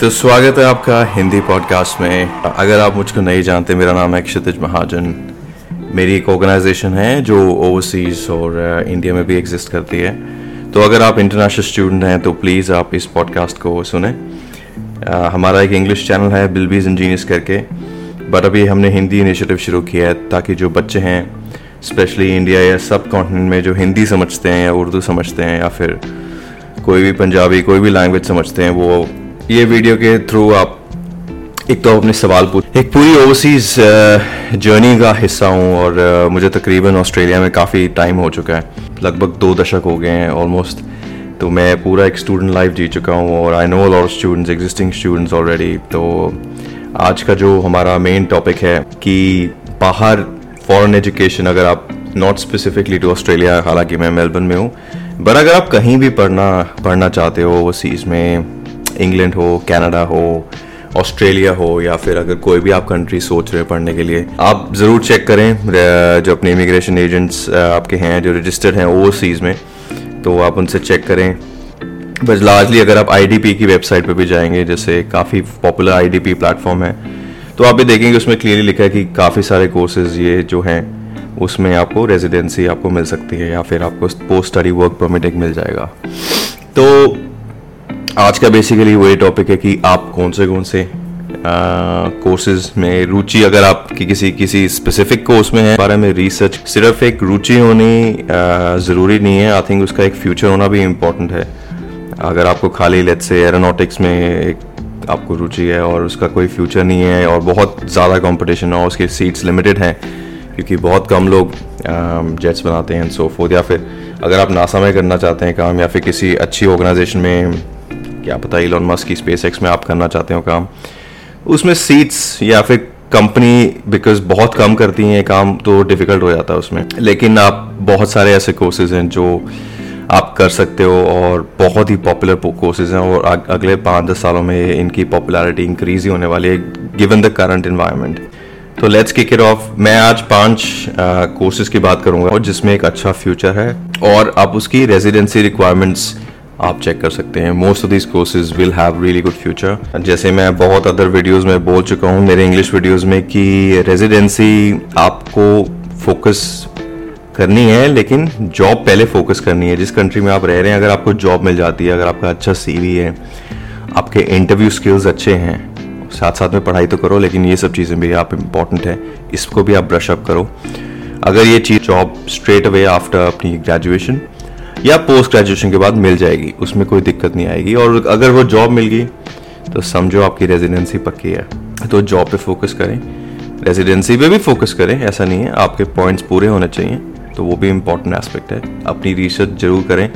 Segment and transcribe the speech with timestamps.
[0.00, 4.20] तो स्वागत है आपका हिंदी पॉडकास्ट में। अगर आप मुझको नहीं जानते, मेरा नाम है
[4.22, 5.14] क्षितिज महाजन।
[5.94, 10.12] मेरी एक ऑर्गेनाइजेशन है जो ओवरसीज और इंडिया में भी एग्जिस्ट करती है।
[10.72, 14.14] तो अगर आप इंटरनेशनल स्टूडेंट हैं तो प्लीज़ आप इस पॉडकास्ट को सुने।
[15.32, 17.58] हमारा एक इंग्लिश चैनल है बिलबीज इंजीनियर्स करके।
[18.30, 21.20] बट अभी हमने हिंदी इनिशिएटिव शुरू किया है, ताकि जो बच्चे हैं
[21.82, 25.68] स्पेशली इंडिया या सब कॉन्टिनेंट में जो हिंदी समझते हैं या उर्दू समझते हैं या
[25.68, 26.00] फिर
[26.84, 29.06] कोई भी पंजाबी, कोई भी लैंग्वेज समझते हैं, वो
[29.50, 30.78] ये वीडियो के थ्रू आप
[31.70, 33.74] एक तो अपने सवाल पूछ एक पूरी ओवरसीज
[34.54, 38.70] जर्नी का हिस्सा हूँ और uh, मुझे तकरीबन ऑस्ट्रेलिया में काफ़ी टाइम हो चुका है।
[39.02, 40.84] लगभग दो दशक हो गए हैं ऑलमोस्ट
[41.40, 44.92] तो मैं पूरा एक स्टूडेंट लाइफ जी चुका हूँ और I know lot students existing
[44.92, 46.02] students already तो
[46.96, 49.46] आज का जो हमारा मेन टॉपिक है कि
[49.80, 50.20] बाहर
[50.66, 54.70] फॉरेन एजुकेशन अगर आप नॉट स्पेसिफिकली टू ऑस्ट्रेलिया हालाँकि मैं मेलबर्न में हूँ
[55.20, 58.57] बट अगर आप कहीं भी पढ़ना पढ़ना चाहते हो ओवरसीज़ में
[58.96, 60.48] इंग्लैंड हो कनाडा हो
[60.96, 64.26] ऑस्ट्रेलिया हो, या फिर अगर कोई भी आप कंट्री सोच रहे हैं पढ़ने के लिए,
[64.40, 69.54] आप ज़रूर चेक करें जो अपने इमिग्रेशन एजेंट्स आपके हैं, जो रजिस्टर्ड हैं ओवरसीज़ में
[70.24, 71.36] तो आप उनसे चेक करें।
[72.24, 76.34] बस लार्जली अगर आप आईडीपी की वेबसाइट पर भी जाएँगे, जैसे काफ़ी पॉपुलर आई आईडीपी
[76.34, 76.96] प्लेटफॉर्म है
[77.56, 81.36] तो आप भी देखेंगे उसमें क्लियरली लिखा है कि काफ़ी सारे कोर्सेज ये जो हैं,
[81.38, 85.34] उसमें आपको रेजिडेंसी आपको मिल सकती है, या फिर आपको पोस्ट स्टडी वर्क परमिट एक
[85.36, 85.90] मिल जाएगा।
[86.76, 86.84] तो
[88.18, 90.82] आज का बेसिकली वही टॉपिक है कि आप कौन से कौन से
[92.22, 97.04] कोर्सेज में रुचि अगर आपकी किसी किसी स्पेसिफिक कोर्स में है, बारे में रिसर्च सिर्फ़
[97.04, 98.26] एक रुचि होनी
[98.86, 101.46] ज़रूरी नहीं है। आई थिंक उसका एक फ्यूचर होना भी इम्पोर्टेंट है।
[102.20, 106.84] अगर आपको खाली लेट से एरोनॉटिक्स में एक आपको रुचि है और उसका कोई फ्यूचर
[106.84, 109.94] नहीं है और बहुत ज़्यादा कंपटीशन और उसके सीट्स लिमिटेड हैं,
[110.54, 111.54] क्योंकि बहुत कम लोग
[112.40, 113.86] जेट्स बनाते हैं सो फोर्थ या फिर
[114.24, 117.77] अगर आप नासा में करना चाहते हैं काम, या फिर किसी अच्छी ऑर्गेनाइजेशन में
[118.28, 120.66] क्या पता इलॉन मस्क की स्पेस एक्स में आप करना चाहते हो काम।
[121.46, 122.76] उसमें सीट्स या फिर
[123.12, 123.52] कंपनी
[123.88, 128.10] बिकॉज़ बहुत कम करती हैं काम तो डिफ़िकल्ट हो जाता है उसमें। लेकिन आप बहुत
[128.10, 129.24] सारे ऐसे कोर्सेज हैं जो
[130.10, 134.42] आप कर सकते हो और बहुत ही पॉपुलर कोर्सेज हैं और अगले पाँच दस सालों
[134.42, 136.58] में इनकी पॉपुलैरिटी इंक्रीज ही होने वाली है
[136.98, 138.20] गिवन द करंट इन्वायरमेंट
[138.80, 140.64] तो लेट्स किक इट ऑफ़ मैं आज पाँच
[141.38, 143.70] कोर्सेज की बात करूँगा, और जिसमें एक अच्छा फ्यूचर है,
[144.14, 146.16] और आप उसकी रेजिडेंसी रिक्वायरमेंट्स
[146.60, 150.30] आप चेक कर सकते हैं। Most of this courses will have really good future जैसे
[150.32, 155.62] मैं बहुत अदर वीडियोस में बोल चुका हूँ, मेरे इंग्लिश वीडियोस में कि रेजिडेंसी आपको
[156.04, 156.66] फोकस
[157.36, 160.78] करनी है, लेकिन जॉब पहले फोकस करनी है। जिस कंट्री में आप रह रहे हैं,
[160.78, 163.14] अगर आपको जॉब मिल जाती है, अगर आपका अच्छा सीवी है,
[163.96, 167.98] आपके इंटरव्यू स्किल्स अच्छे हैं साथ साथ में पढ़ाई तो करो, लेकिन ये सब चीज़ें
[168.00, 168.98] भी आप इंपॉर्टेंट है।
[169.34, 170.48] इसको भी आप ब्रश अप करो।
[171.24, 174.20] अगर ये चीज़ जॉब स्ट्रेट अवे आफ्टर अपनी ग्रेजुएशन
[174.84, 178.44] या पोस्ट ग्रेजुएशन के बाद मिल जाएगी, उसमें कोई दिक्कत नहीं आएगी। और अगर वो
[178.46, 179.04] जॉब मिल गई
[179.68, 181.46] तो समझो आपकी रेजिडेंसी पक्की है।
[181.90, 183.00] तो जॉब पे फोकस करें।
[183.64, 186.96] रेजिडेंसी पे भी फोकस करें, ऐसा नहीं है, आपके पॉइंट्स पूरे होने चाहिए
[187.36, 190.10] तो वो भी इम्पोर्टेंट एस्पेक्ट है। अपनी रिसर्च ज़रूर करें,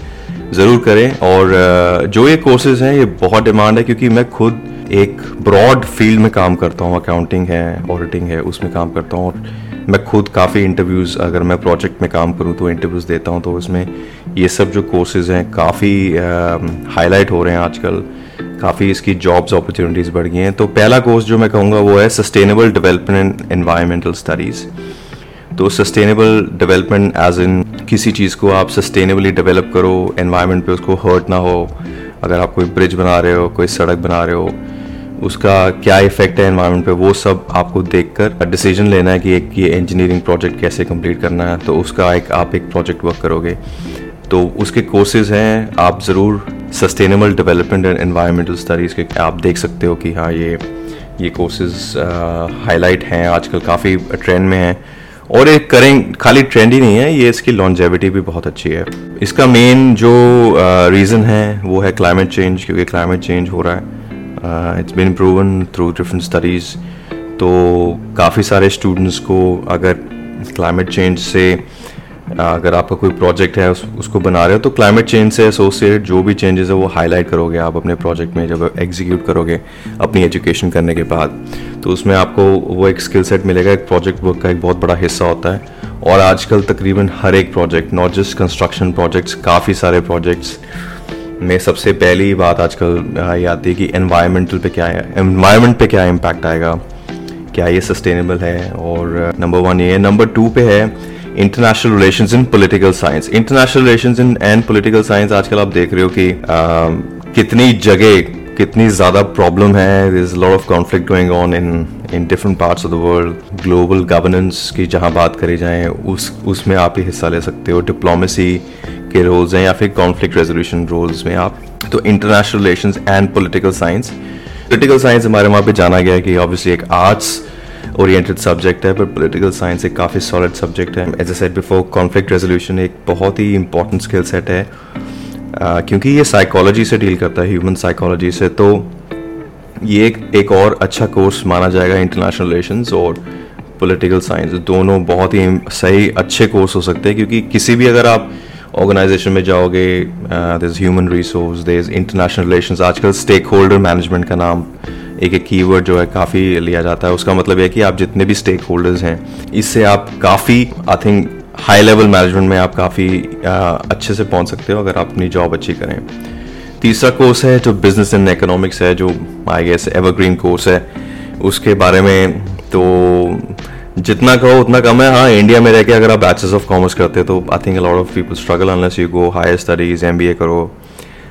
[0.52, 5.20] ज़रूर करें। और जो ये कोर्सेज हैं, ये बहुत डिमांड है, क्योंकि मैं खुद एक
[5.42, 9.42] ब्रॉड फ़ील्ड में काम करता हूँ। अकाउंटिंग है ऑडिटिंग है, उसमें काम करता हूँ। और
[9.88, 13.52] मैं खुद काफ़ी इंटरव्यूज़ अगर मैं प्रोजेक्ट में काम करूँ तो इंटरव्यूज़ देता हूँ तो
[13.52, 13.86] उसमें
[14.38, 15.92] ये सब जो कोर्सेज हैं काफ़ी
[16.94, 18.02] हाईलाइट हो रहे हैं आजकल।
[18.60, 22.08] काफ़ी इसकी जॉब्स अपॉर्चुनिटीज़ बढ़ गई हैं। तो पहला कोर्स जो मैं कहूँगा वो है
[22.08, 24.64] सस्टेनेबल डेवलपमेंट एनवायरमेंटल स्टडीज़
[25.58, 30.94] तो सस्टेनेबल डेवलपमेंट एज इन किसी चीज़ को आप सस्टेनेबली डेवलप करो एनवायरनमेंट पे उसको
[31.04, 31.68] हर्ट ना हो।
[32.22, 34.50] अगर आप कोई ब्रिज बना रहे हो, कोई सड़क बना रहे हो
[35.22, 39.50] उसका क्या इफ़ेक्ट है एनवायरनमेंट पे, वो सब आपको देखकर डिसीज़न लेना है कि एक,
[39.56, 43.56] ये इंजीनियरिंग प्रोजेक्ट कैसे कंप्लीट करना है तो उसका एक, आप एक प्रोजेक्ट वर्क करोगे।
[44.30, 49.86] तो उसके कोर्सेज हैं, आप ज़रूर sustainable development and environmental studies के, आप देख सकते
[49.86, 50.58] हो कि हाँ ये
[51.20, 51.72] ये कोर्सेज
[52.66, 54.76] हाईलाइट हैं, आजकल काफ़ी ट्रेंड में हैं।
[55.30, 58.84] और एक करें, खाली ट्रेंड ही नहीं है, ये इसकी लॉन्जेविटी भी बहुत अच्छी है।
[59.22, 60.12] इसका मेन जो
[60.90, 64.00] रीज़न है, वो है क्लाइमेट चेंज क्योंकि क्लाइमेट चेंज हो रहा है।
[64.44, 66.76] It's been proven through different studies
[67.38, 67.48] तो
[68.16, 69.92] काफ़ी सारे स्टूडेंट्स को अगर
[70.54, 74.70] क्लाइमेट चेंज से uh, अगर आपका कोई प्रोजेक्ट है उस, उसको बना रहे हो तो
[74.70, 78.46] क्लाइमेट चेंज से एसोसिएटेड जो भी चेंजेस है वो हाईलाइट करोगे आप अपने प्रोजेक्ट में
[78.48, 79.60] जब एग्जीक्यूट करोगे
[80.00, 81.46] अपनी एजुकेशन करने के बाद।
[81.84, 84.94] तो उसमें आपको वो एक स्किल सेट मिलेगा एक प्रोजेक्ट वर्क का एक बहुत बड़ा
[84.94, 85.60] हिस्सा होता है।
[86.02, 90.58] और आजकल तकरीबन हर एक project not just construction projects काफ़ी सारे प्रोजेक्ट्स
[91.42, 93.04] में सबसे पहली बात आजकल
[93.38, 96.74] ये आती है कि एनवायरमेंटल पे क्या है एनवायरमेंट पे क्या इम्पैक्ट आएगा
[97.54, 98.70] क्या ये सस्टेनेबल है?
[98.70, 100.84] और नंबर वन ये नंबर टू पे है
[101.36, 106.02] international relation in political science international relation in and political science आजकल आप देख रहे
[106.02, 106.34] हो कि आ,
[107.34, 108.20] कितनी जगह
[108.56, 112.92] कितनी ज़्यादा प्रॉब्लम है। Is lot of conflict going on in in different parts of
[112.92, 117.40] the world global governance की जहाँ बात करी जाए उस उसमें आप ही हिस्सा ले
[117.40, 118.60] सकते हो। डिप्लोमेसी
[119.12, 121.58] के रोल्स हैं या फिर कॉन्फ्लिक्ट रेजोल्यूशन रोल्स में आप?
[121.92, 126.36] तो international relation and political science political science हमारे वहाँ पे जाना गया है कि
[126.36, 127.40] ऑब्वियसली एक आर्ट्स
[128.00, 131.82] ओरिएंटेड सब्जेक्ट है पर पॉलिटिकल साइंस एक काफ़ी सॉलिड सब्जेक्ट है। As a said before
[131.92, 137.16] conflict resolution एक बहुत ही इंपॉर्टेंट स्किल सेट है। uh, क्योंकि ये साइकोलॉजी से डील
[137.16, 138.68] करता है ह्यूमन साइकोलॉजी से तो
[139.84, 143.18] ये एक एक और अच्छा कोर्स माना जाएगा इंटरनेशनल रिलेशंस और
[143.80, 148.06] पॉलिटिकल साइंस दोनों बहुत ही सही अच्छे कोर्स हो सकते हैं क्योंकि किसी भी अगर
[148.06, 148.30] आप
[148.74, 149.86] ऑर्गेनाइजेशन में जाओगे
[150.60, 154.64] there human resource there international relation आजकल स्टेक होल्डर मैनेजमेंट का नाम
[155.22, 158.24] एक एक कीवर्ड जो है काफ़ी लिया जाता है उसका मतलब यह कि आप जितने
[158.24, 159.18] भी स्टेक होल्डर्स हैं
[159.54, 160.56] इससे आप काफ़ी
[160.88, 161.30] I think
[161.60, 163.08] high level management में आप काफ़ी
[163.44, 165.98] अच्छे से पहुँच सकते हो अगर आप अपनी जॉब अच्छी करें
[166.82, 169.10] तीसरा कोर्स है जो बिज़नेस एंड इकोनॉमिक्स है जो
[169.50, 170.80] आई गेस एवरग्रीन कोर्स है
[171.42, 172.40] उसके बारे में
[172.70, 172.82] तो
[173.98, 176.94] जितना कहो उतना कम है। हाँ इंडिया में रह के अगर आप बैचलर्स ऑफ़ कॉमर्स
[176.94, 180.34] करते हो तो I think lot of people struggle unless you go higher studies MBA
[180.34, 180.70] करो,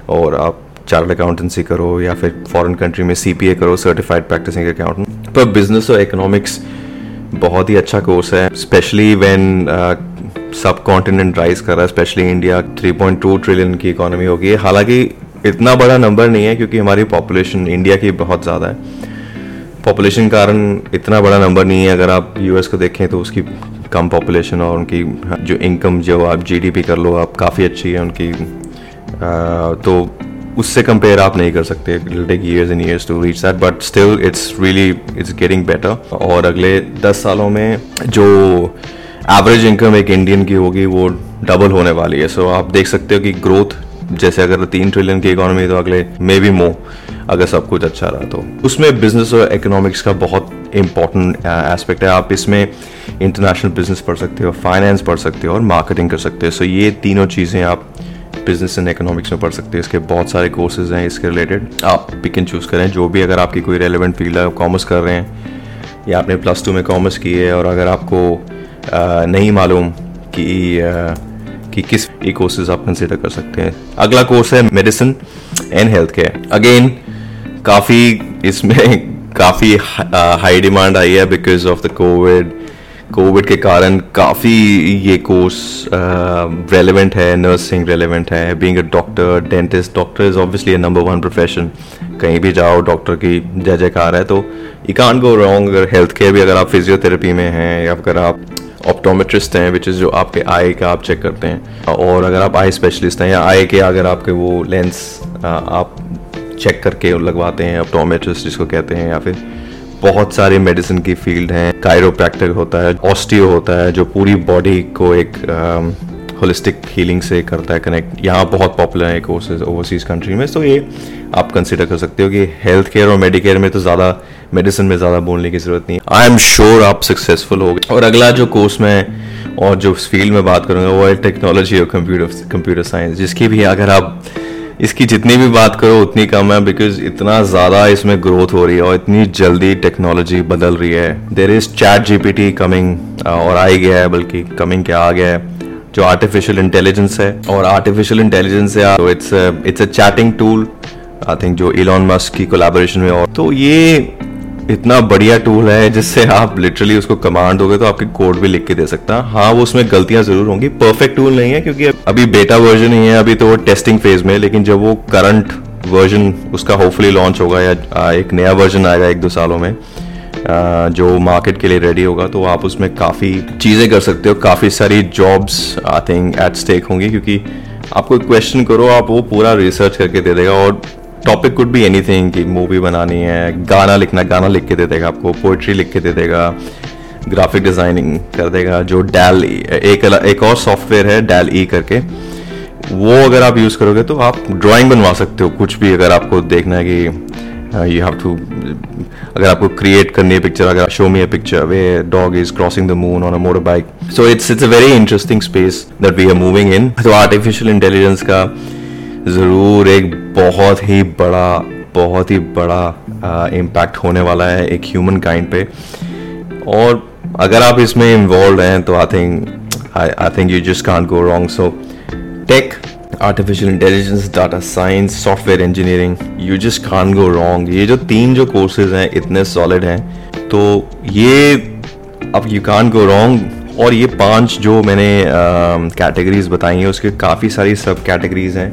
[0.10, 5.34] और आप चार्ट अकाउंटेंसी करो, या फिर फॉरेन कंट्री में सीपीए करो सर्टिफाइड प्रैक्टिसिंग अकाउंटेंट
[5.36, 6.60] पर बिज़नेस और इकोनॉमिक्स
[7.36, 9.66] बहुत ही अच्छा कोर्स है स्पेशली व्हेन
[10.64, 15.02] सब कॉन्टिनेंट राइज कर रहा है स्पेशली इंडिया 3.2 ट्रिलियन की इकोनॉमी होगी। हालाँकि
[15.46, 19.01] इतना बड़ा नंबर नहीं है, क्योंकि हमारी पॉपुलेशन इंडिया की बहुत ज़्यादा है।
[19.86, 23.42] पॉपुलेशन कारण इतना बड़ा नंबर नहीं है अगर आप यूएस को देखें तो उसकी
[23.92, 25.04] कम पॉपुलेशन और उनकी
[25.42, 30.10] जो इनकम जो आप जीडीपी कर लो आप काफ़ी अच्छी है उनकी आ, तो
[30.58, 34.20] उससे कंपेयर आप नहीं कर सकते take years and years to reach that but still
[34.24, 38.26] it's really it's getting better और अगले दस सालों में जो
[39.30, 41.08] एवरेज इनकम एक इंडियन की होगी वो
[41.44, 43.78] डबल होने वाली है। सो so, आप देख सकते हो कि ग्रोथ
[44.14, 46.76] जैसे अगर तीन ट्रिलियन की इकोनॉमी तो अगले मे बी मो
[47.30, 52.10] अगर सब कुछ अच्छा रहा तो। उसमें बिज़नेस और इकोनॉमिक्स का बहुत इंपॉर्टेंट एस्पेक्ट है।
[52.10, 52.68] आप इसमें
[53.22, 56.64] इंटरनेशनल बिज़नेस पढ़ सकते हो फाइनेंस पढ़ सकते हो और मार्केटिंग कर सकते हो। सो
[56.64, 57.88] ये तीनों चीज़ें आप
[58.46, 62.08] बिज़नेस एंड इकोनॉमिक्स में पढ़ सकते हैं। इसके बहुत सारे कोर्सेज हैं इसके रिलेटेड आप
[62.24, 65.16] पिक एंड चूज़ करें। जो भी अगर आपकी कोई रेलिवेंट फ़ील्ड है कॉमर्स कर रहे
[65.16, 68.20] हैं या आपने प्लस टू में कॉमर्स की है और अगर आपको
[68.94, 69.90] आ, नहीं मालूम
[70.36, 71.14] कि आ,
[71.74, 75.16] कि किस ई कोर्सेज आप कंसिडर कर सकते हैं। अगला कोर्स है medicine
[75.72, 76.90] and health care again
[77.66, 78.02] काफ़ी
[78.46, 78.80] इसमें
[79.36, 79.76] काफ़ी
[80.42, 82.60] हाई डिमांड आई है because of the covid
[83.14, 84.52] covid के कारण काफ़ी
[85.06, 85.56] ये कोर्स
[85.94, 91.70] रेलिवेंट है नर्सिंग रेलिवेंट है। Being a doctor dentist doctor is obviously number one profession
[92.22, 94.38] कहीं भी जाओ डॉक्टर की जय जयकार है। तो
[94.90, 98.18] यू कान गो रॉन्ग अगर हेल्थ केयर भी अगर आप फिजियोथेरेपी में हैं या अगर
[98.18, 98.46] आप
[98.88, 102.56] ऑप्टोमेट्रिस्ट हैं विच इज़ जो आपके आई का आप चेक करते हैं। और अगर आप
[102.56, 105.96] आई स्पेशलिस्ट हैं या आई के अगर आपके वो लेंस आप
[106.60, 109.38] चेक करके लगवाते हैं ऑप्टोमेट्रिस्ट जिसको कहते हैं, या फिर
[110.02, 114.82] बहुत सारे मेडिसिन की फ़ील्ड हैं। कायरोप्रैक्टर होता है ऑस्टियो होता है, जो पूरी बॉडी
[114.98, 115.38] को एक
[116.42, 120.64] होलिस्टिक हीलिंग से करता है कनेक्ट यहाँ बहुत पॉपुलर है कोर्सेज ओवरसीज कंट्री में। तो
[120.64, 120.86] ये
[121.36, 124.16] आप कंसिडर कर सकते हो कि हेल्थ केयर और मेडिकेयर में तो ज़्यादा
[124.54, 128.04] मेडिसिन में ज़्यादा बोलने की ज़रूरत नहीं। आई एम श्योर आप सक्सेसफुल हो गए। और
[128.04, 132.48] अगला जो कोर्स में और जो फ़ील्ड में बात करूँगा, वो है टेक्नोलॉजी और कंप्यूटर
[132.52, 134.24] कंप्यूटर साइंस जिसकी भी अगर आप
[134.82, 138.76] इसकी जितनी भी बात करो, उतनी कम है बिकॉज़ इतना ज़्यादा इसमें ग्रोथ हो रही
[138.76, 142.96] है और इतनी जल्दी टेक्नोलॉजी बदल रही है। There is chat GPT coming
[143.28, 145.51] और आ गया है, बल्कि कमिंग क्या आ गया है?
[145.96, 150.68] जो आर्टिफिशियल इंटेलिजेंस है, और आर्टिफिशियल इंटेलिजेंस है तो it's it's a chatting tool
[151.30, 153.96] I think जो इलॉन मस्क की कोलैबोरेशन में और तो ये
[154.72, 158.66] इतना बढ़िया टूल है जिससे आप लिटरली उसको कमांड दोगे तो आपके कोड भी लिख
[158.68, 161.86] के दे सकता है। हाँ वो उसमें गलतियाँ ज़रूर होंगी। परफेक्ट टूल नहीं है क्योंकि
[162.08, 165.52] अभी बेटा वर्जन ही है, अभी तो वो टेस्टिंग फ़ेज़ में लेकिन जब वो करंट
[165.88, 169.76] वर्जन उसका होपफुली लॉन्च होगा या एक नया वर्जन आएगा एक दो सालों में
[170.44, 174.70] जो मार्केट के लिए रेडी होगा तो आप उसमें काफ़ी चीज़ें कर सकते हो। काफ़ी
[174.72, 177.40] सारी jobs I think at stake होंगी, क्योंकि
[177.94, 180.82] आपको क्वेश्चन करो, आप वो पूरा रिसर्च करके दे देगा, और
[181.26, 184.86] टॉपिक कुड भी एनी थिंग कि मूवी बनानी है, गाना लिखना, गाना लिख के दे
[184.86, 186.54] देगा आपको पोइट्री लिख के दे देगा
[187.28, 192.00] ग्राफिक डिज़ाइनिंग कर देगा, जो डैल एक एक और सॉफ्टवेयर है डैल ई करके।
[192.92, 196.42] वो अगर आप यूज़ करोगे तो आप ड्राइंग बनवा सकते हो, कुछ भी अगर आपको
[196.44, 197.08] देखना है कि
[197.76, 198.34] यू हैव टू
[199.36, 202.92] अगर आपको क्रिएट करनी है पिक्चर अगर show me picture where dog is crossing the
[202.92, 203.86] moon on a motorbike
[204.16, 208.22] so it's it's a very interesting space that we are moving in तो आर्टिफिशियल इंटेलिजेंस
[208.22, 208.44] का
[209.28, 211.58] ज़रूर एक बहुत ही बड़ा
[211.96, 213.06] बहुत ही बड़ा
[213.54, 215.68] इम्पैक्ट uh, होने वाला है एक ह्यूमन काइंड पे।
[216.68, 219.50] और अगर आप इसमें इन्वॉल्व हैं तो I think
[219.98, 221.70] I think you just can't go wrong so
[222.48, 222.74] tech
[223.22, 228.46] artificial intelligence data science software engineering you just can't go wrong ये जो तीन जो
[228.48, 230.62] कोर्सेज हैं, इतने सॉलिड हैं। तो
[231.12, 231.54] ये,
[232.36, 237.50] अब यू कान गो रॉन्ग और ये पाँच जो मैंने कैटेगरीज बताई हैं, उसके काफ़ी
[237.50, 238.72] सारी सब कैटेगरीज हैं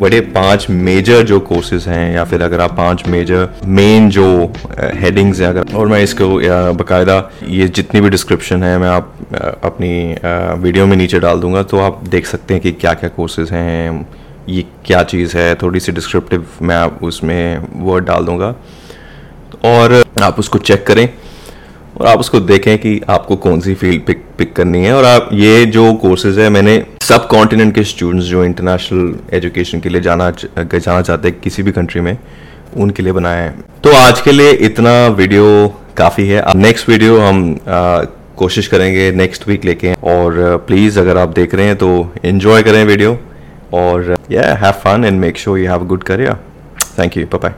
[0.00, 4.52] बड़े पाँच मेजर जो कोर्सेज हैं, या फिर अगर आप पाँच मेजर मेन जो
[5.00, 6.28] हेडिंग्स हैं, अगर, और मैं इसको
[6.74, 7.18] बकायदा
[7.48, 10.16] ये जितनी भी डिस्क्रिप्शन है, मैं आप अपनी
[10.62, 14.06] वीडियो में नीचे डाल दूँगा तो आप देख सकते हैं कि क्या क्या कोर्सेज हैं
[14.48, 18.54] ये क्या चीज़ है थोड़ी सी डिस्क्रिप्टिव मैं आप उसमें वर्ड डाल दूँगा।
[19.64, 21.08] और आप उसको चेक करें
[22.00, 25.28] और आप उसको देखें कि आपको कौन सी फ़ील्ड पिक पिक करनी है। और आप
[25.32, 30.30] ये जो कोर्सेज है मैंने सब कॉन्टिनेंट के स्टूडेंट्स जो इंटरनेशनल एजुकेशन के लिए जाना
[30.30, 32.16] जाना चाहते हैं किसी भी कंट्री में
[32.76, 35.46] उनके लिए बनाया है। तो आज के लिए इतना वीडियो
[35.96, 38.02] काफ़ी है। नेक्स्ट वीडियो हम आ,
[38.36, 41.90] कोशिश करेंगे नेक्स्ट वीक लेके। और प्लीज़ अगर आप देख रहे हैं तो
[42.24, 43.18] इन्जॉय करें वीडियो
[43.74, 46.36] और या have fun and make sure you have good career
[46.98, 47.54] thank you bye